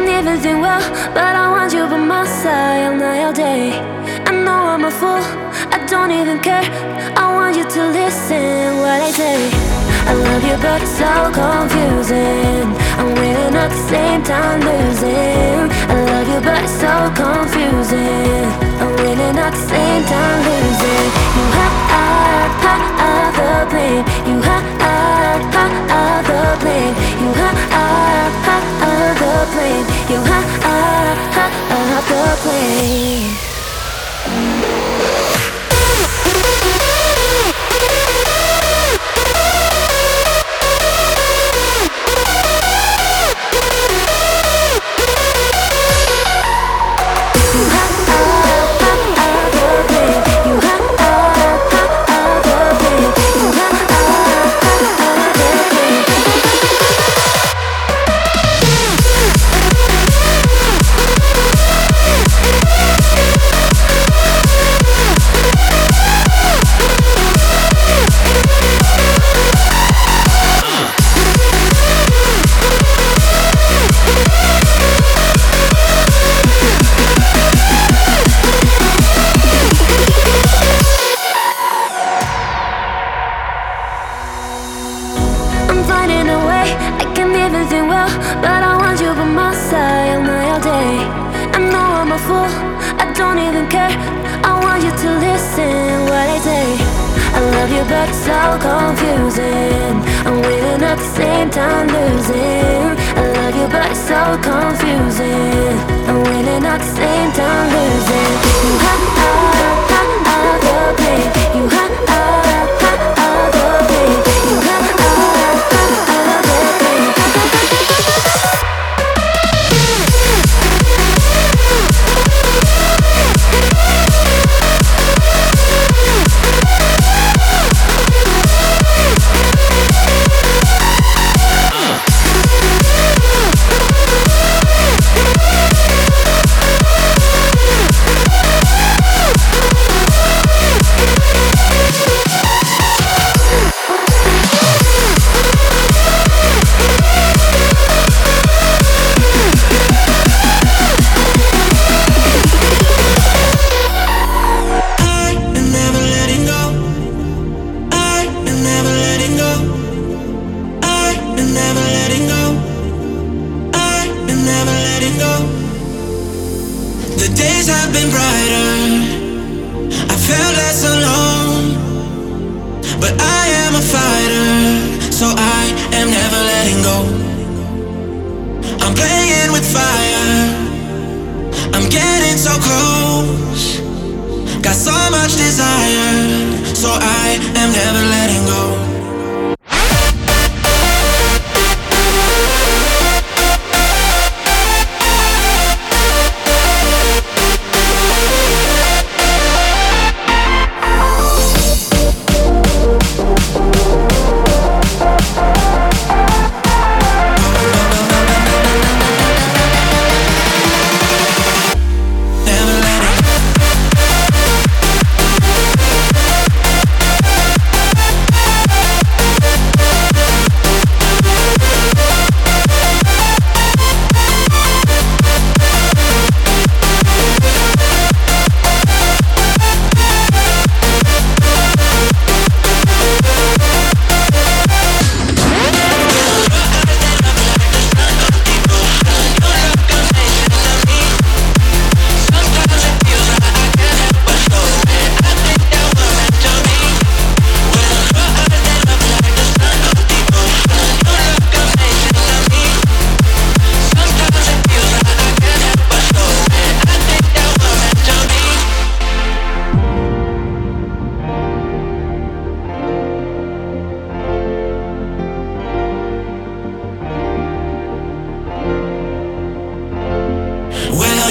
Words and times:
everything 0.00 0.60
well, 0.60 0.80
but 1.12 1.36
I 1.36 1.50
want 1.50 1.72
you 1.72 1.86
by 1.86 1.98
my 1.98 2.24
side 2.24 2.84
all 2.86 2.96
night, 2.96 3.24
all 3.24 3.32
day. 3.32 3.72
I 4.24 4.32
know 4.32 4.60
I'm 4.72 4.84
a 4.84 4.90
fool, 4.90 5.22
I 5.74 5.84
don't 5.86 6.10
even 6.10 6.40
care. 6.40 6.64
I 7.16 7.34
want 7.34 7.56
you 7.56 7.64
to 7.64 7.82
listen 7.92 8.78
what 8.80 9.00
I 9.02 9.10
say. 9.10 9.50
I 10.08 10.12
love 10.14 10.44
you, 10.48 10.56
but 10.64 10.80
it's 10.82 10.96
so 10.96 11.12
confusing. 11.36 12.66
I'm 12.98 13.08
winning 13.20 13.54
at 13.54 13.68
the 13.68 13.82
same 13.92 14.22
time 14.22 14.60
losing. 14.60 15.68
I 15.92 15.96
love 16.10 16.28
you, 16.32 16.40
but 16.40 16.62
it's 16.64 16.76
so 16.80 16.94
confusing. 17.12 18.48
I'm 18.80 18.92
winning 18.96 19.36
at 19.36 19.52
the 19.52 19.64
same 19.72 20.02
time 20.04 20.38
losing. 20.48 21.08
You 21.36 21.44
have, 21.58 21.76
have, 21.92 22.52
have 22.64 23.34
the 23.36 23.52
blame. 23.70 24.04
You 24.28 24.40
have, 24.40 24.81
blame. 29.50 29.86
You 30.10 30.20
have, 30.22 30.50
ah, 30.62 31.14
have, 31.36 31.54
ah, 31.70 31.84
have 31.92 32.06
the 32.08 32.48
blame. 32.48 33.51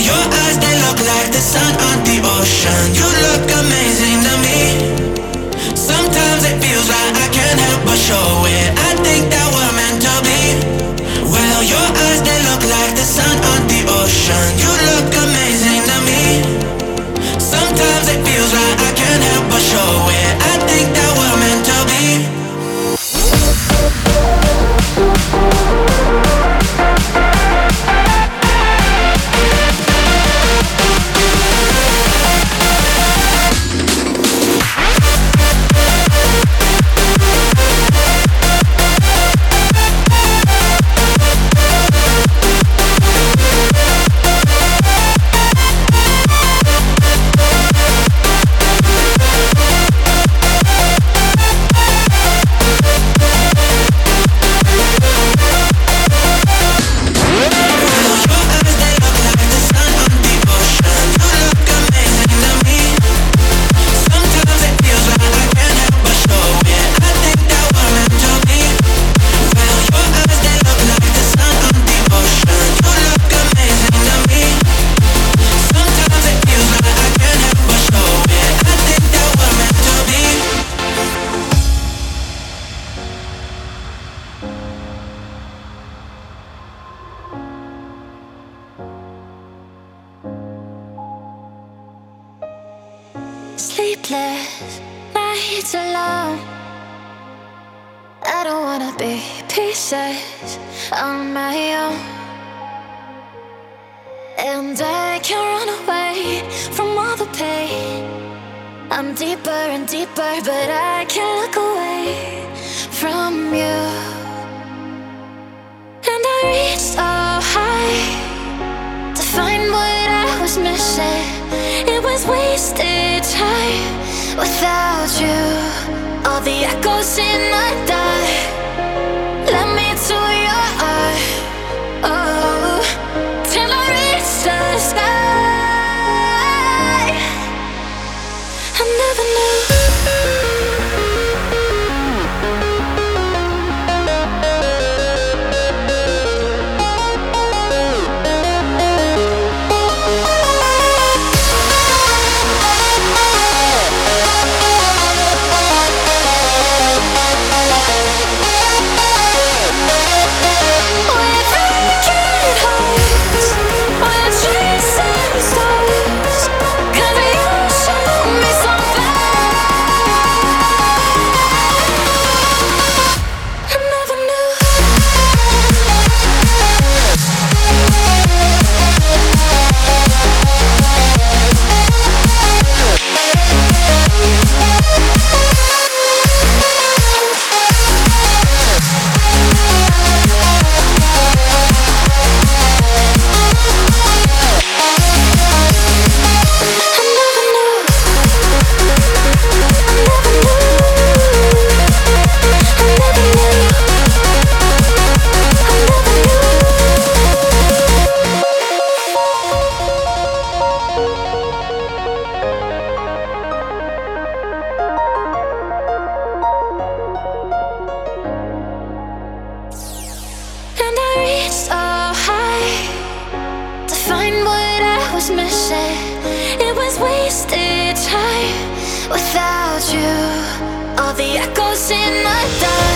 your 0.01 0.25
eyes, 0.41 0.57
they 0.57 0.75
look 0.81 0.99
like 1.05 1.29
the 1.29 1.41
sun 1.41 1.73
on 1.89 1.97
the 2.03 2.17
ocean. 2.21 2.83
You 2.97 3.05
look 3.05 3.45
amazing 3.45 4.17
to 4.25 4.33
me. 4.45 4.59
Sometimes 5.77 6.41
it 6.49 6.57
feels 6.57 6.87
like 6.89 7.13
I 7.15 7.27
can't 7.29 7.59
help 7.59 7.81
but 7.85 7.99
show 7.99 8.29
it. 8.49 8.69
I 8.89 8.91
think 9.05 9.29
that 9.29 9.47
we're 9.53 9.73
meant 9.77 9.99
to 10.01 10.15
be. 10.25 10.41
Well, 11.29 11.61
your 11.63 11.87
eyes, 12.05 12.21
they 12.25 12.39
look 12.49 12.63
like 12.65 12.93
the 12.97 13.05
sun 13.05 13.35
on 13.53 13.61
the 13.69 13.81
ocean. 14.01 14.45
You 14.57 14.71
deeper 109.41 109.49
and 109.49 109.87
deeper, 109.87 110.33
but 110.45 110.69
I 110.69 111.05
can't 111.05 111.41
look 111.41 111.55
away 111.55 112.45
from 112.91 113.53
you. 113.53 113.81
And 116.11 116.23
I 116.35 116.41
reached 116.45 116.93
so 116.93 117.11
high 117.53 119.13
to 119.15 119.21
find 119.21 119.63
what 119.71 120.07
I 120.25 120.41
was 120.41 120.57
missing. 120.57 121.25
It 121.87 122.03
was 122.03 122.25
wasted 122.27 123.23
time 123.23 123.97
without 124.37 125.09
you. 125.19 126.29
All 126.29 126.41
the 126.41 126.65
echoes 126.65 127.17
in 127.17 127.51
my 127.51 127.71
dark. 127.87 128.60
you, 229.93 231.01
all 231.01 231.13
the 231.13 231.37
echoes 231.37 231.91
in 231.91 232.23
the 232.23 232.59
dark. 232.61 232.90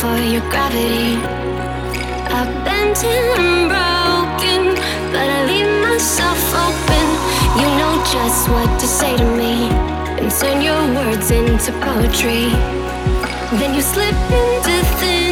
For 0.00 0.16
your 0.18 0.44
gravity. 0.50 1.16
I've 2.36 2.52
bent 2.66 2.98
and 3.04 3.68
broken, 3.72 4.62
but 5.12 5.26
I 5.36 5.40
leave 5.50 5.72
myself 5.88 6.40
open. 6.66 7.06
You 7.58 7.68
know 7.78 7.94
just 8.14 8.48
what 8.48 8.70
to 8.80 8.86
say 8.86 9.16
to 9.16 9.28
me, 9.40 9.54
and 10.18 10.30
turn 10.40 10.60
your 10.60 10.82
words 10.98 11.30
into 11.30 11.70
poetry. 11.86 12.46
Then 13.58 13.74
you 13.74 13.82
slip 13.82 14.18
into 14.40 14.74
thin 14.98 15.23